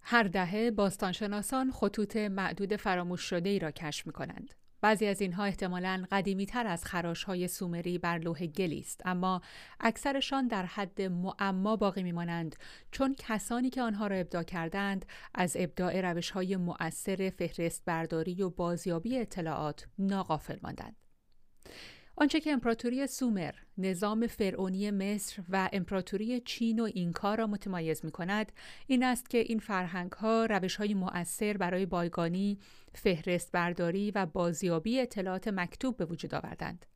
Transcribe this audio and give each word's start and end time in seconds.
هر 0.02 0.22
دهه 0.22 0.70
باستانشناسان 0.70 1.70
خطوط 1.72 2.16
معدود 2.16 2.76
فراموش 2.76 3.20
شده 3.20 3.48
ای 3.48 3.58
را 3.58 3.70
کشف 3.70 4.06
می 4.06 4.12
کنند. 4.12 4.54
بعضی 4.80 5.06
از 5.06 5.20
اینها 5.20 5.44
احتمالاً 5.44 6.04
قدیمی 6.10 6.46
تر 6.46 6.66
از 6.66 6.84
خراش 6.84 7.24
های 7.24 7.48
سومری 7.48 7.98
بر 7.98 8.18
لوح 8.18 8.46
گلی 8.46 8.78
است 8.78 9.00
اما 9.04 9.40
اکثرشان 9.80 10.48
در 10.48 10.66
حد 10.66 11.02
معما 11.02 11.76
باقی 11.76 12.02
میمانند 12.02 12.56
چون 12.90 13.14
کسانی 13.18 13.70
که 13.70 13.82
آنها 13.82 14.06
را 14.06 14.16
ابداع 14.16 14.42
کردند 14.42 15.06
از 15.34 15.56
ابداع 15.60 16.00
روش 16.00 16.30
های 16.30 16.56
مؤثر 16.56 17.32
فهرست 17.38 17.84
برداری 17.84 18.42
و 18.42 18.50
بازیابی 18.50 19.18
اطلاعات 19.18 19.86
ناقافل 19.98 20.58
ماندند 20.62 20.99
آنچه 22.20 22.40
که 22.40 22.52
امپراتوری 22.52 23.06
سومر، 23.06 23.54
نظام 23.78 24.26
فرعونی 24.26 24.90
مصر 24.90 25.42
و 25.48 25.68
امپراتوری 25.72 26.40
چین 26.40 26.80
و 26.80 26.84
اینکا 26.84 27.34
را 27.34 27.46
متمایز 27.46 28.04
می 28.04 28.10
کند، 28.10 28.52
این 28.86 29.02
است 29.02 29.30
که 29.30 29.38
این 29.38 29.58
فرهنگ 29.58 30.12
ها 30.12 30.46
روش 30.46 30.76
های 30.76 30.94
مؤثر 30.94 31.56
برای 31.56 31.86
بایگانی، 31.86 32.58
فهرست 32.94 33.52
برداری 33.52 34.10
و 34.10 34.26
بازیابی 34.26 35.00
اطلاعات 35.00 35.48
مکتوب 35.48 35.96
به 35.96 36.04
وجود 36.04 36.34
آوردند. 36.34 36.86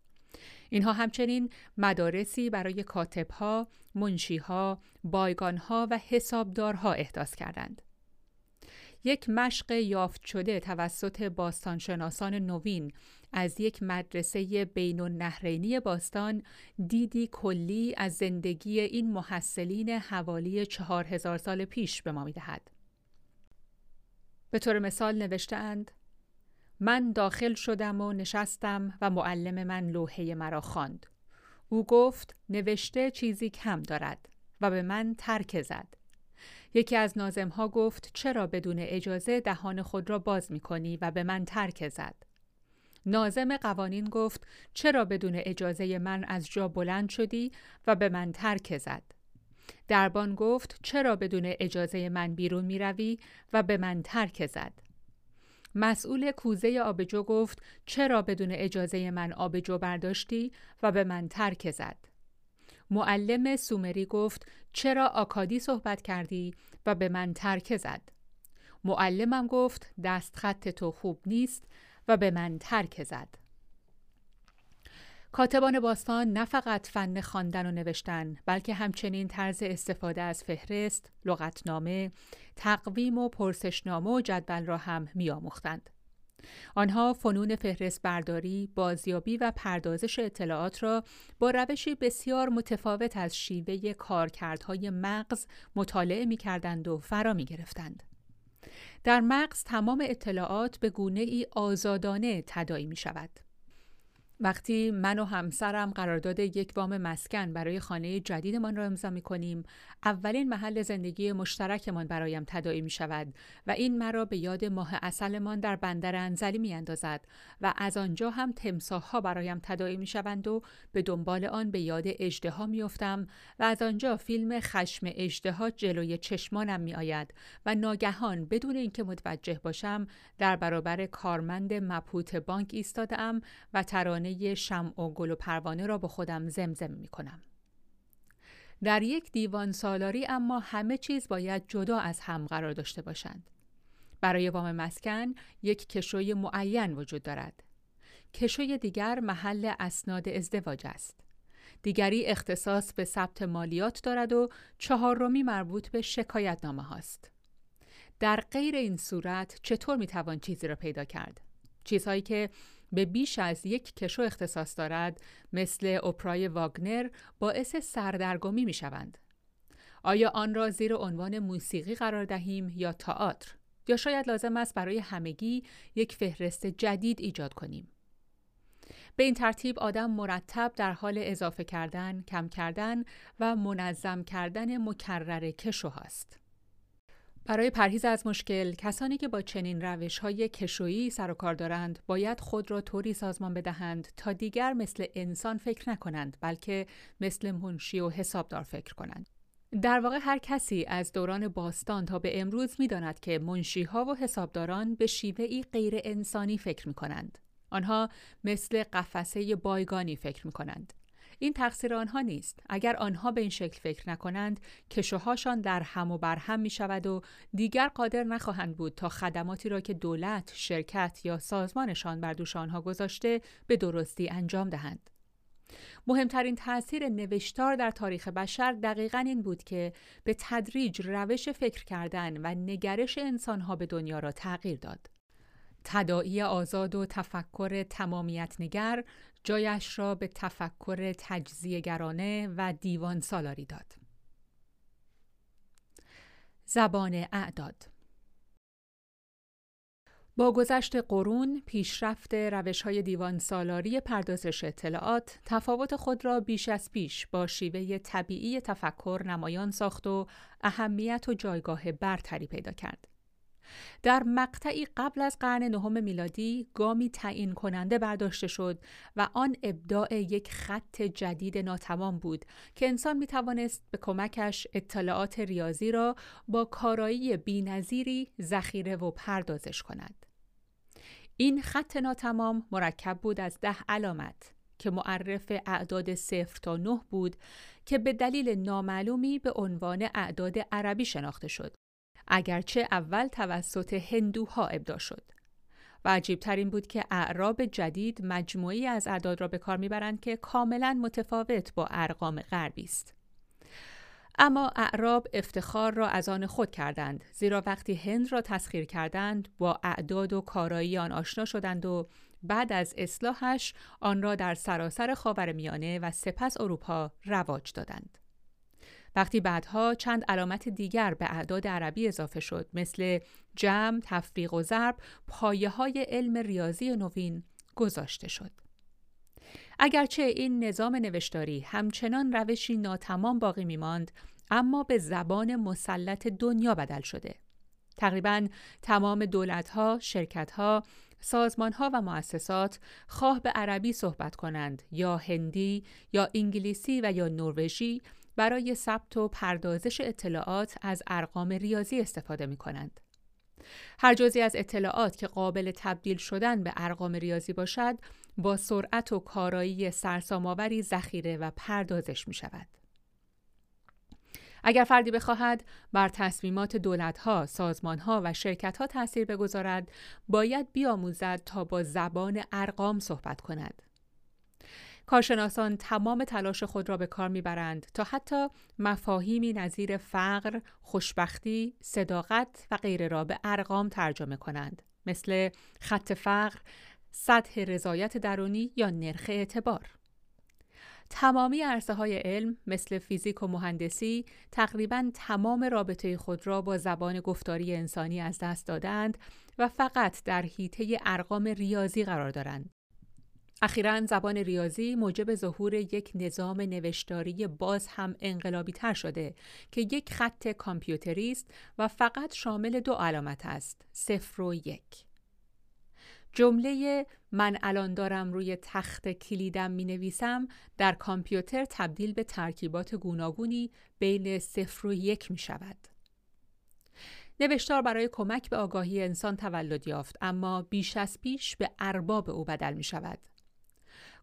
اینها 0.71 0.93
همچنین 0.93 1.51
مدارسی 1.79 2.51
برای 2.51 2.83
کاتبها، 2.83 3.69
منشیها، 3.95 4.81
بایگانها 5.05 5.89
و 5.91 5.99
حسابدارها 6.09 6.93
احداث 6.93 7.35
کردند. 7.35 7.83
یک 9.05 9.29
مشق 9.29 9.71
یافت 9.71 10.27
شده 10.27 10.61
توسط 10.61 11.23
باستانشناسان 11.23 12.35
نوین 12.35 12.93
از 13.37 13.61
یک 13.61 13.83
مدرسه 13.83 14.65
بین 14.65 15.01
النهرینی 15.01 15.81
باستان 15.81 16.43
دیدی 16.87 17.29
کلی 17.33 17.95
از 17.97 18.17
زندگی 18.17 18.81
این 18.81 19.13
محصلین 19.13 19.91
حوالی 19.91 20.67
چهار 20.67 21.05
هزار 21.05 21.39
سال 21.39 21.65
پیش 21.65 22.03
به 22.03 22.13
ما 22.13 22.25
می‌دهد. 22.25 22.71
به 24.51 24.59
طور 24.59 24.79
مثال 24.79 25.19
نوشتهاند 25.19 25.91
من 26.81 27.13
داخل 27.13 27.55
شدم 27.55 28.01
و 28.01 28.13
نشستم 28.13 28.99
و 29.01 29.11
معلم 29.11 29.67
من 29.67 29.91
لوحه 29.91 30.35
مرا 30.35 30.61
خواند. 30.61 31.07
او 31.69 31.87
گفت 31.87 32.37
نوشته 32.49 33.11
چیزی 33.11 33.51
کم 33.51 33.83
دارد 33.83 34.29
و 34.61 34.71
به 34.71 34.83
من 34.83 35.15
ترک 35.19 35.63
زد. 35.63 35.95
یکی 36.75 36.97
از 36.97 37.19
نازمها 37.19 37.69
گفت 37.69 38.11
چرا 38.15 38.47
بدون 38.47 38.77
اجازه 38.79 39.41
دهان 39.41 39.83
خود 39.83 40.11
را 40.11 40.19
باز 40.19 40.53
می 40.53 40.61
کنی 40.61 40.97
و 40.97 41.11
به 41.11 41.23
من 41.23 41.45
ترک 41.45 41.89
زد. 41.89 42.34
نازم 43.07 43.57
قوانین 43.57 44.09
گفت 44.09 44.47
چرا 44.75 45.05
بدون 45.05 45.35
اجازه 45.35 45.99
من 45.99 46.25
از 46.25 46.51
جا 46.51 46.69
بلند 46.69 47.09
شدی 47.09 47.53
و 47.87 47.95
به 47.95 48.09
من 48.09 48.33
ترک 48.33 48.79
زد. 48.79 49.03
دربان 49.89 50.35
گفت 50.35 50.79
چرا 50.83 51.17
بدون 51.17 51.43
اجازه 51.61 52.09
من 52.09 52.35
بیرون 52.35 52.65
می 52.65 52.79
روی 52.79 53.19
و 53.53 53.63
به 53.63 53.77
من 53.77 54.03
ترک 54.03 54.47
زد. 54.47 54.73
مسئول 55.75 56.31
کوزه 56.31 56.81
آبجو 56.81 57.23
گفت 57.23 57.63
چرا 57.87 58.23
بدون 58.23 58.49
اجازه 58.53 59.11
من 59.11 59.33
آبجو 59.33 59.79
برداشتی 59.79 60.53
و 60.83 60.93
به 60.93 61.05
من 61.05 61.29
ترک 61.29 61.71
زد. 61.71 61.97
معلم 62.91 63.57
سومری 63.57 64.07
گفت 64.07 64.47
چرا 64.73 65.07
آکادی 65.07 65.59
صحبت 65.59 66.03
کردی 66.03 66.55
و 66.87 66.95
به 66.95 67.09
من 67.09 67.35
ترک 67.35 67.77
زد. 67.77 68.01
معلمم 68.85 69.47
گفت 69.47 69.91
دست 70.05 70.37
خط 70.37 70.69
تو 70.69 70.91
خوب 70.91 71.21
نیست 71.27 71.65
و 72.09 72.17
به 72.17 72.31
من 72.31 72.59
ترک 72.59 73.05
زد. 73.05 73.29
کاتبان 75.33 75.81
باستان 75.81 76.33
نه 76.33 76.45
فقط 76.45 76.87
فن 76.87 77.21
خواندن 77.21 77.67
و 77.67 77.71
نوشتن 77.71 78.37
بلکه 78.47 78.75
همچنین 78.75 79.29
طرز 79.29 79.63
استفاده 79.63 80.23
از 80.23 80.45
فهرست، 80.45 81.13
لغتنامه، 81.25 82.13
تقویم 82.57 83.19
و 83.19 83.29
پرسشنامه 83.29 84.11
و 84.11 84.21
جدول 84.21 84.67
را 84.67 84.77
هم 84.77 85.09
میآموختند. 85.15 85.91
آنها 86.75 87.13
فنون 87.13 87.57
فهرست 87.57 88.03
برداری، 88.03 88.69
بازیابی 88.75 89.37
و 89.37 89.53
پردازش 89.57 90.19
اطلاعات 90.19 90.83
را 90.83 91.05
با 91.39 91.51
روشی 91.51 91.95
بسیار 91.95 92.49
متفاوت 92.49 93.17
از 93.17 93.37
شیوه 93.37 93.93
کارکردهای 93.93 94.91
مغز 94.91 95.47
مطالعه 95.77 96.25
می 96.25 96.37
کردند 96.37 96.89
و 96.89 96.99
فرا 96.99 97.35
می 97.35 97.45
گرفتند. 97.45 98.03
در 99.05 99.21
مغز 99.21 99.65
تمام 99.65 100.05
اطلاعات 100.09 100.77
به 100.77 100.91
گونه 100.91 101.21
ای 101.21 101.47
آزادانه 101.53 102.45
تدایی 102.47 102.87
می 102.87 102.97
شود. 102.97 103.31
وقتی 104.41 104.91
من 104.91 105.19
و 105.19 105.25
همسرم 105.25 105.91
قرارداد 105.91 106.39
یک 106.39 106.73
وام 106.77 106.97
مسکن 106.97 107.53
برای 107.53 107.81
خانه 107.81 108.21
جدیدمان 108.21 108.77
را 108.77 108.85
امضا 108.85 109.11
می 109.11 109.23
کنیم، 109.23 109.63
اولین 110.05 110.49
محل 110.49 110.83
زندگی 110.83 111.33
مشترکمان 111.33 112.07
برایم 112.07 112.45
تداعی 112.47 112.81
می 112.81 112.91
شود 112.91 113.35
و 113.67 113.71
این 113.71 113.99
مرا 113.99 114.25
به 114.25 114.37
یاد 114.37 114.65
ماه 114.65 114.91
اصلمان 115.03 115.61
در 115.61 115.77
بندر 115.77 116.17
انزلی 116.17 116.59
می 116.59 116.75
اندازد 116.75 117.21
و 117.61 117.75
از 117.77 117.97
آنجا 117.97 118.31
هم 118.31 118.53
تمساح 118.53 119.21
برایم 119.21 119.61
تداعی 119.63 119.97
می 119.97 120.07
شوند 120.07 120.49
و 120.49 120.63
به 120.93 121.03
دنبال 121.03 121.45
آن 121.45 121.71
به 121.71 121.81
یاد 121.81 122.05
اجده 122.07 122.51
ها 122.51 122.67
می 122.67 122.83
افتم 122.83 123.27
و 123.59 123.63
از 123.63 123.83
آنجا 123.83 124.17
فیلم 124.17 124.61
خشم 124.61 125.07
اجده 125.11 125.71
جلوی 125.77 126.19
چشمانم 126.19 126.81
می 126.81 126.95
آید 126.95 127.35
و 127.67 127.75
ناگهان 127.75 128.45
بدون 128.45 128.77
اینکه 128.77 129.03
متوجه 129.03 129.61
باشم 129.63 130.07
در 130.39 130.57
برابر 130.57 131.07
کارمند 131.07 131.75
مپوت 131.75 132.37
بانک 132.37 132.71
ایستاده 132.73 133.17
و 133.75 133.83
ترانه 133.83 134.24
شمع 134.55 135.01
و 135.01 135.11
گل 135.11 135.31
و 135.31 135.35
پروانه 135.35 135.87
را 135.87 135.99
با 135.99 136.09
خودم 136.09 136.49
زمزم 136.49 136.91
می 136.91 137.09
کنم. 137.09 137.43
در 138.83 139.03
یک 139.03 139.33
دیوان 139.33 139.73
سالاری 139.73 140.27
اما 140.27 140.59
همه 140.59 140.99
چیز 140.99 141.29
باید 141.29 141.65
جدا 141.69 141.99
از 141.99 142.21
هم 142.21 142.47
قرار 142.47 142.73
داشته 142.73 143.03
باشند. 143.03 143.51
برای 144.21 144.51
وام 144.51 144.73
مسکن 144.73 145.35
یک 145.63 145.89
کشوی 145.89 146.35
معین 146.35 146.93
وجود 146.93 147.23
دارد. 147.23 147.63
کشوی 148.35 148.79
دیگر 148.79 149.21
محل 149.21 149.73
اسناد 149.79 150.29
ازدواج 150.29 150.83
است. 150.85 151.21
دیگری 151.83 152.27
اختصاص 152.27 152.93
به 152.93 153.05
ثبت 153.05 153.43
مالیات 153.43 154.03
دارد 154.03 154.33
و 154.33 154.49
چهارمی 154.79 155.43
مربوط 155.43 155.89
به 155.89 156.03
شکایت 156.03 156.59
نامه 156.65 156.83
هاست. 156.83 157.31
در 158.21 158.41
غیر 158.51 158.75
این 158.75 158.97
صورت 158.97 159.61
چطور 159.63 159.97
می 159.97 160.07
توان 160.07 160.39
چیزی 160.39 160.69
را 160.69 160.77
پیدا 160.77 161.05
کرد؟ 161.05 161.41
چیزهایی 161.85 162.23
که 162.23 162.51
به 162.95 163.05
بیش 163.05 163.39
از 163.39 163.67
یک 163.67 163.95
کشو 163.95 164.23
اختصاص 164.23 164.79
دارد 164.79 165.21
مثل 165.53 165.99
اپرای 166.03 166.49
واگنر 166.49 167.09
باعث 167.39 167.77
سردرگمی 167.77 168.65
می 168.65 168.73
شوند. 168.73 169.19
آیا 170.03 170.31
آن 170.35 170.55
را 170.55 170.71
زیر 170.71 170.95
عنوان 170.95 171.39
موسیقی 171.39 171.95
قرار 171.95 172.25
دهیم 172.25 172.73
یا 172.77 172.93
تئاتر 172.93 173.55
یا 173.89 173.97
شاید 173.97 174.29
لازم 174.29 174.57
است 174.57 174.75
برای 174.75 174.99
همگی 174.99 175.63
یک 175.95 176.13
فهرست 176.13 176.67
جدید 176.67 177.21
ایجاد 177.21 177.55
کنیم 177.55 177.89
به 179.17 179.25
این 179.25 179.35
ترتیب 179.35 179.79
آدم 179.79 180.11
مرتب 180.11 180.73
در 180.77 180.93
حال 180.93 181.15
اضافه 181.19 181.65
کردن، 181.65 182.23
کم 182.29 182.49
کردن 182.49 183.05
و 183.41 183.57
منظم 183.57 184.25
کردن 184.25 184.89
مکرر 184.89 185.51
کشو 185.51 185.89
هست. 185.89 186.41
برای 187.47 187.71
پرهیز 187.71 188.05
از 188.05 188.27
مشکل 188.27 188.73
کسانی 188.73 189.17
که 189.17 189.29
با 189.29 189.43
چنین 189.43 189.81
روش 189.81 190.19
های 190.19 190.49
کشویی 190.49 191.11
سر 191.11 191.31
و 191.31 191.35
کار 191.35 191.55
دارند 191.55 191.99
باید 192.07 192.41
خود 192.41 192.71
را 192.71 192.81
طوری 192.81 193.15
سازمان 193.15 193.55
بدهند 193.55 194.09
تا 194.17 194.33
دیگر 194.33 194.73
مثل 194.73 195.07
انسان 195.15 195.59
فکر 195.59 195.91
نکنند 195.91 196.37
بلکه 196.41 196.87
مثل 197.21 197.51
منشی 197.51 198.01
و 198.01 198.09
حسابدار 198.09 198.63
فکر 198.63 198.95
کنند 198.95 199.31
در 199.83 200.01
واقع 200.01 200.19
هر 200.23 200.39
کسی 200.39 200.85
از 200.89 201.13
دوران 201.13 201.49
باستان 201.49 202.05
تا 202.05 202.19
به 202.19 202.41
امروز 202.41 202.77
می 202.79 202.87
داند 202.87 203.21
که 203.21 203.39
منشی 203.39 203.83
ها 203.83 204.05
و 204.05 204.15
حسابداران 204.15 204.95
به 204.95 205.07
شیوه 205.07 205.45
ای 205.45 205.65
غیر 205.73 206.01
انسانی 206.05 206.59
فکر 206.59 206.89
می 206.89 206.95
کنند. 206.95 207.39
آنها 207.71 208.09
مثل 208.45 208.83
قفسه 208.93 209.57
بایگانی 209.57 210.17
فکر 210.17 210.47
می 210.47 210.53
کنند. 210.53 210.93
این 211.39 211.53
تقصیر 211.53 211.95
آنها 211.95 212.21
نیست 212.21 212.61
اگر 212.69 212.97
آنها 212.97 213.31
به 213.31 213.41
این 213.41 213.51
شکل 213.51 213.81
فکر 213.81 214.11
نکنند 214.11 214.61
کشوهاشان 214.91 215.61
در 215.61 215.81
هم 215.81 216.11
و 216.11 216.19
بر 216.19 216.37
هم 216.37 216.61
می 216.61 216.71
شود 216.71 217.07
و 217.07 217.21
دیگر 217.55 217.89
قادر 217.89 218.25
نخواهند 218.25 218.77
بود 218.77 218.95
تا 218.95 219.09
خدماتی 219.09 219.69
را 219.69 219.81
که 219.81 219.95
دولت، 219.95 220.53
شرکت 220.55 221.21
یا 221.25 221.39
سازمانشان 221.39 222.21
بر 222.21 222.33
دوش 222.33 222.57
آنها 222.57 222.81
گذاشته 222.81 223.41
به 223.67 223.77
درستی 223.77 224.29
انجام 224.29 224.71
دهند. 224.71 225.11
مهمترین 226.07 226.55
تاثیر 226.55 227.09
نوشتار 227.09 227.77
در 227.77 227.91
تاریخ 227.91 228.29
بشر 228.29 228.73
دقیقا 228.73 229.19
این 229.19 229.43
بود 229.43 229.65
که 229.65 229.93
به 230.25 230.37
تدریج 230.39 231.01
روش 231.05 231.49
فکر 231.49 231.85
کردن 231.85 232.37
و 232.37 232.55
نگرش 232.55 233.19
انسانها 233.19 233.77
به 233.77 233.87
دنیا 233.87 234.19
را 234.19 234.33
تغییر 234.33 234.79
داد. 234.79 235.11
تدائی 235.85 236.43
آزاد 236.43 236.95
و 236.95 237.07
تفکر 237.07 237.83
تمامیت 237.83 238.57
نگر 238.59 239.05
جایش 239.45 239.99
را 239.99 240.15
به 240.15 240.29
تفکر 240.29 241.13
تجزیهگرانه 241.19 242.49
و 242.57 242.73
دیوان 242.73 243.21
سالاری 243.21 243.65
داد. 243.65 243.95
زبان 246.67 247.27
اعداد 247.33 247.95
با 250.37 250.53
گذشت 250.53 250.97
قرون 250.97 251.63
پیشرفت 251.67 252.35
روش 252.35 252.83
های 252.83 253.03
دیوان 253.03 253.39
سالاری 253.39 254.01
پردازش 254.01 254.65
اطلاعات 254.65 255.39
تفاوت 255.45 255.97
خود 255.97 256.25
را 256.25 256.41
بیش 256.41 256.69
از 256.69 256.91
پیش 256.91 257.27
با 257.27 257.47
شیوه 257.47 257.99
طبیعی 257.99 258.61
تفکر 258.61 259.23
نمایان 259.27 259.71
ساخت 259.71 260.07
و 260.07 260.27
اهمیت 260.61 261.29
و 261.29 261.35
جایگاه 261.35 261.93
برتری 261.93 262.47
پیدا 262.47 262.73
کرد. 262.73 263.14
در 264.03 264.23
مقطعی 264.23 264.87
قبل 264.97 265.21
از 265.21 265.37
قرن 265.41 265.63
نهم 265.63 266.03
میلادی 266.03 266.69
گامی 266.75 267.11
تعیین 267.11 267.53
کننده 267.53 267.99
برداشته 267.99 268.47
شد 268.47 268.79
و 269.17 269.29
آن 269.35 269.57
ابداع 269.63 270.15
یک 270.15 270.53
خط 270.53 271.03
جدید 271.03 271.59
ناتمام 271.59 272.19
بود 272.19 272.45
که 272.75 272.89
انسان 272.89 273.17
می 273.17 273.27
توانست 273.27 273.83
به 273.91 273.99
کمکش 274.03 274.67
اطلاعات 274.75 275.39
ریاضی 275.39 275.93
را 275.93 276.17
با 276.49 276.65
کارایی 276.65 277.37
بینظیری 277.37 278.29
ذخیره 278.41 278.97
و 278.97 279.11
پردازش 279.11 279.83
کند. 279.83 280.27
این 281.37 281.63
خط 281.63 281.97
ناتمام 281.97 282.67
مرکب 282.73 283.19
بود 283.23 283.41
از 283.41 283.59
ده 283.61 283.77
علامت 283.89 284.55
که 284.79 284.91
معرف 284.91 285.53
اعداد 285.67 286.15
صفر 286.15 286.59
تا 286.63 286.77
نه 286.77 287.01
بود 287.11 287.37
که 287.87 287.99
به 287.99 288.13
دلیل 288.13 288.49
نامعلومی 288.49 289.39
به 289.39 289.53
عنوان 289.57 290.09
اعداد 290.15 290.59
عربی 290.73 291.05
شناخته 291.05 291.49
شد. 291.49 291.75
اگرچه 292.29 292.89
اول 292.91 293.27
توسط 293.27 293.93
هندوها 293.93 294.67
ابدا 294.67 294.99
شد. 294.99 295.23
و 296.05 296.09
عجیبتر 296.09 296.57
این 296.57 296.71
بود 296.71 296.87
که 296.87 297.05
اعراب 297.11 297.65
جدید 297.65 298.21
مجموعی 298.25 298.87
از 298.87 299.07
اعداد 299.07 299.41
را 299.41 299.49
به 299.49 299.59
کار 299.59 299.77
می‌برند 299.77 300.21
که 300.21 300.37
کاملا 300.37 300.99
متفاوت 301.03 301.75
با 301.75 301.87
ارقام 301.91 302.41
غربی 302.41 302.85
است. 302.85 303.15
اما 304.39 304.73
اعراب 304.77 305.27
افتخار 305.33 305.95
را 305.95 306.09
از 306.09 306.29
آن 306.29 306.47
خود 306.47 306.71
کردند 306.71 307.25
زیرا 307.33 307.63
وقتی 307.67 307.95
هند 307.95 308.33
را 308.33 308.41
تسخیر 308.41 308.85
کردند 308.85 309.49
با 309.59 309.81
اعداد 309.83 310.33
و 310.33 310.41
کارایی 310.41 310.99
آن 310.99 311.13
آشنا 311.13 311.45
شدند 311.45 311.87
و 311.87 312.09
بعد 312.43 312.73
از 312.73 312.95
اصلاحش 312.99 313.75
آن 314.01 314.23
را 314.23 314.35
در 314.35 314.55
سراسر 314.55 315.15
خاورمیانه 315.15 315.99
و 315.99 316.11
سپس 316.11 316.61
اروپا 316.61 317.13
رواج 317.25 317.73
دادند. 317.73 318.19
وقتی 319.17 319.41
بعدها 319.41 319.95
چند 319.95 320.25
علامت 320.29 320.69
دیگر 320.69 321.15
به 321.15 321.25
اعداد 321.25 321.67
عربی 321.67 322.09
اضافه 322.09 322.41
شد 322.41 322.69
مثل 322.73 323.19
جمع، 323.57 324.01
تفریق 324.03 324.55
و 324.55 324.63
ضرب 324.63 324.97
پایه 325.27 325.69
های 325.69 326.07
علم 326.09 326.37
ریاضی 326.37 326.97
نوین 326.97 327.43
گذاشته 327.75 328.29
شد. 328.29 328.51
اگرچه 329.79 330.23
این 330.23 330.65
نظام 330.65 330.97
نوشتاری 330.97 331.61
همچنان 331.61 332.33
روشی 332.33 332.77
ناتمام 332.77 333.39
باقی 333.39 333.65
می 333.65 333.77
ماند، 333.77 334.11
اما 334.51 334.83
به 334.83 334.99
زبان 334.99 335.57
مسلط 335.57 336.27
دنیا 336.27 336.75
بدل 336.75 337.01
شده. 337.01 337.35
تقریبا 337.97 338.49
تمام 338.83 339.25
دولتها، 339.25 339.99
شرکتها، 340.03 340.83
سازمانها 341.21 341.91
و 341.95 342.03
مؤسسات 342.03 342.79
خواه 343.09 343.41
به 343.41 343.51
عربی 343.51 343.93
صحبت 343.93 344.37
کنند 344.37 344.83
یا 344.91 345.17
هندی 345.17 345.85
یا 346.13 346.29
انگلیسی 346.35 347.01
و 347.01 347.13
یا 347.13 347.29
نروژی 347.29 348.03
برای 348.37 348.75
ثبت 348.75 349.17
و 349.17 349.29
پردازش 349.29 350.01
اطلاعات 350.01 350.75
از 350.83 351.03
ارقام 351.07 351.49
ریاضی 351.49 352.01
استفاده 352.01 352.47
می 352.47 352.57
کنند. 352.57 353.01
هر 353.99 354.15
جزی 354.15 354.41
از 354.41 354.57
اطلاعات 354.57 355.17
که 355.17 355.27
قابل 355.27 355.73
تبدیل 355.77 356.17
شدن 356.17 356.63
به 356.63 356.73
ارقام 356.77 357.13
ریاضی 357.13 357.53
باشد 357.53 357.99
با 358.39 358.57
سرعت 358.57 359.13
و 359.13 359.19
کارایی 359.19 359.91
سرسام‌آوری 359.91 360.83
ذخیره 360.83 361.37
و 361.37 361.51
پردازش 361.57 362.29
می 362.29 362.35
شود. 362.35 362.67
اگر 364.65 364.85
فردی 364.85 365.11
بخواهد 365.11 365.65
بر 365.93 366.09
تصمیمات 366.09 366.77
دولتها، 366.77 367.47
سازمانها 367.47 368.21
و 368.25 368.33
شرکتها 368.33 368.87
تاثیر 368.87 369.25
بگذارد، 369.25 369.91
باید 370.29 370.73
بیاموزد 370.73 371.43
تا 371.47 371.65
با 371.65 371.83
زبان 371.83 372.43
ارقام 372.53 372.99
صحبت 372.99 373.41
کند. 373.41 373.83
کارشناسان 375.07 375.77
تمام 375.77 376.25
تلاش 376.25 376.63
خود 376.63 376.89
را 376.89 376.97
به 376.97 377.07
کار 377.07 377.29
می‌برند 377.29 377.87
تا 377.95 378.05
حتی 378.05 378.49
مفاهیمی 378.79 379.53
نظیر 379.53 379.97
فقر، 379.97 380.61
خوشبختی، 380.83 381.75
صداقت 381.81 382.67
و 382.71 382.77
غیره 382.77 383.09
را 383.09 383.25
به 383.25 383.39
ارقام 383.45 383.89
ترجمه 383.89 384.37
کنند 384.37 384.83
مثل 385.07 385.49
خط 385.81 386.13
فقر، 386.13 386.59
سطح 387.11 387.61
رضایت 387.61 388.17
درونی 388.17 388.73
یا 388.77 388.91
نرخ 388.91 389.25
اعتبار. 389.29 389.91
تمامی 391.11 391.61
عرصه 391.61 391.95
های 391.95 392.17
علم 392.19 392.57
مثل 392.67 392.99
فیزیک 392.99 393.43
و 393.43 393.47
مهندسی 393.47 394.25
تقریبا 394.53 395.11
تمام 395.15 395.65
رابطه 395.65 396.17
خود 396.17 396.47
را 396.47 396.63
با 396.63 396.79
زبان 396.79 397.21
گفتاری 397.21 397.75
انسانی 397.75 398.21
از 398.21 398.39
دست 398.39 398.67
دادند 398.67 399.19
و 399.59 399.69
فقط 399.69 400.25
در 400.25 400.43
حیطه 400.43 400.99
ارقام 401.05 401.45
ریاضی 401.45 402.05
قرار 402.05 402.31
دارند. 402.31 402.74
اخیرا 403.63 404.07
زبان 404.07 404.37
ریاضی 404.37 404.95
موجب 404.95 405.35
ظهور 405.35 405.75
یک 405.75 406.11
نظام 406.15 406.61
نوشتاری 406.61 407.47
باز 407.47 407.87
هم 407.87 408.15
انقلابی 408.21 408.73
تر 408.73 408.95
شده 408.95 409.35
که 409.73 409.81
یک 409.81 410.13
خط 410.13 410.49
کامپیوتری 410.49 411.33
است 411.33 411.51
و 411.79 411.89
فقط 411.89 412.35
شامل 412.35 412.81
دو 412.81 412.93
علامت 412.93 413.47
است 413.47 413.85
صفر 413.93 414.43
و 414.43 414.55
یک 414.55 415.05
جمله 416.33 417.07
من 417.33 417.59
الان 417.63 417.95
دارم 417.95 418.33
روی 418.33 418.57
تخت 418.63 419.09
کلیدم 419.09 419.71
می 419.71 419.85
نویسم 419.85 420.49
در 420.79 420.93
کامپیوتر 420.93 421.65
تبدیل 421.71 422.13
به 422.13 422.25
ترکیبات 422.25 422.95
گوناگونی 422.95 423.71
بین 423.99 424.39
صفر 424.39 424.87
و 424.87 424.93
یک 424.93 425.31
می 425.31 425.39
شود. 425.39 425.77
نوشتار 427.41 427.83
برای 427.83 428.09
کمک 428.13 428.51
به 428.51 428.57
آگاهی 428.57 429.03
انسان 429.03 429.37
تولد 429.37 429.89
یافت 429.89 430.17
اما 430.21 430.63
بیش 430.63 430.97
از 430.97 431.21
پیش 431.21 431.57
به 431.57 431.71
ارباب 431.79 432.31
او 432.31 432.45
بدل 432.45 432.75
می 432.75 432.85
شود. 432.85 433.19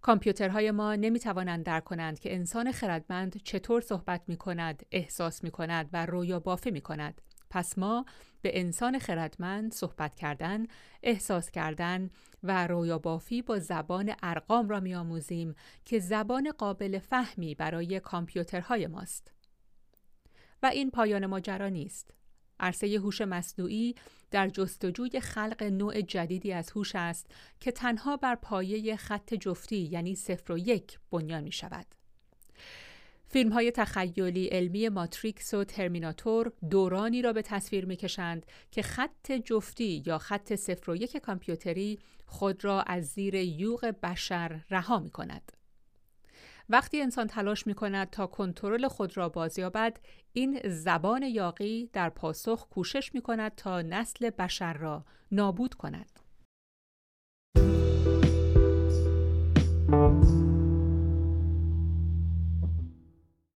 کامپیوترهای 0.01 0.71
ما 0.71 0.95
نمی 0.95 1.19
توانند 1.19 1.65
درک 1.65 1.83
کنند 1.83 2.19
که 2.19 2.35
انسان 2.35 2.71
خردمند 2.71 3.41
چطور 3.43 3.81
صحبت 3.81 4.21
می 4.27 4.37
کند، 4.37 4.83
احساس 4.91 5.43
می 5.43 5.51
کند 5.51 5.89
و 5.93 6.05
رویا 6.05 6.39
بافی 6.39 6.71
می 6.71 6.81
کند. 6.81 7.21
پس 7.49 7.77
ما 7.77 8.05
به 8.41 8.59
انسان 8.59 8.99
خردمند 8.99 9.73
صحبت 9.73 10.15
کردن، 10.15 10.65
احساس 11.03 11.51
کردن 11.51 12.09
و 12.43 12.67
رویا 12.67 12.99
بافی 12.99 13.41
با 13.41 13.59
زبان 13.59 14.13
ارقام 14.23 14.69
را 14.69 14.79
می 14.79 14.95
آموزیم 14.95 15.55
که 15.85 15.99
زبان 15.99 16.51
قابل 16.57 16.99
فهمی 16.99 17.55
برای 17.55 17.99
کامپیوترهای 17.99 18.87
ماست. 18.87 19.31
و 20.63 20.65
این 20.65 20.91
پایان 20.91 21.25
ماجرا 21.25 21.69
نیست. 21.69 22.13
عرصه 22.62 22.88
هوش 22.88 23.21
مصنوعی 23.21 23.95
در 24.32 24.50
جستجوی 24.50 25.19
خلق 25.19 25.63
نوع 25.63 26.02
جدیدی 26.02 26.54
از 26.54 26.71
هوش 26.71 26.95
است 26.95 27.28
که 27.60 27.71
تنها 27.71 28.17
بر 28.17 28.36
پایه 28.36 28.95
خط 28.95 29.34
جفتی 29.34 29.89
یعنی 29.91 30.15
صفر 30.15 30.54
و 30.54 30.58
یک 30.58 31.00
بنیان 31.12 31.43
می 31.43 31.52
شود. 31.52 31.86
فیلم 33.28 33.52
های 33.52 33.71
تخیلی 33.71 34.47
علمی 34.47 34.89
ماتریکس 34.89 35.54
و 35.54 35.63
ترمیناتور 35.63 36.52
دورانی 36.69 37.21
را 37.21 37.34
به 37.34 37.41
تصویر 37.41 37.86
می 37.86 37.95
کشند 37.95 38.45
که 38.71 38.82
خط 38.82 39.32
جفتی 39.32 40.04
یا 40.06 40.17
خط 40.17 40.56
صفر 40.56 40.91
و 40.91 40.95
یک 40.95 41.17
کامپیوتری 41.17 42.00
خود 42.26 42.65
را 42.65 42.82
از 42.82 43.06
زیر 43.06 43.36
یوغ 43.36 43.86
بشر 44.04 44.60
رها 44.69 45.00
می 45.00 45.10
کند. 45.10 45.61
وقتی 46.69 47.02
انسان 47.02 47.28
تلاش 47.28 47.67
می 47.67 47.74
کند 47.74 48.10
تا 48.10 48.28
کنترل 48.28 48.88
خود 48.88 49.17
را 49.17 49.30
بازیابد 49.30 50.00
این 50.34 50.60
زبان 50.65 51.24
یاقی 51.24 51.89
در 51.93 52.10
پاسخ 52.10 52.67
کوشش 52.69 53.13
می 53.13 53.21
کند 53.21 53.56
تا 53.56 53.82
نسل 53.82 54.30
بشر 54.30 54.74
را 54.74 55.06
نابود 55.32 55.74
کند. 55.74 56.20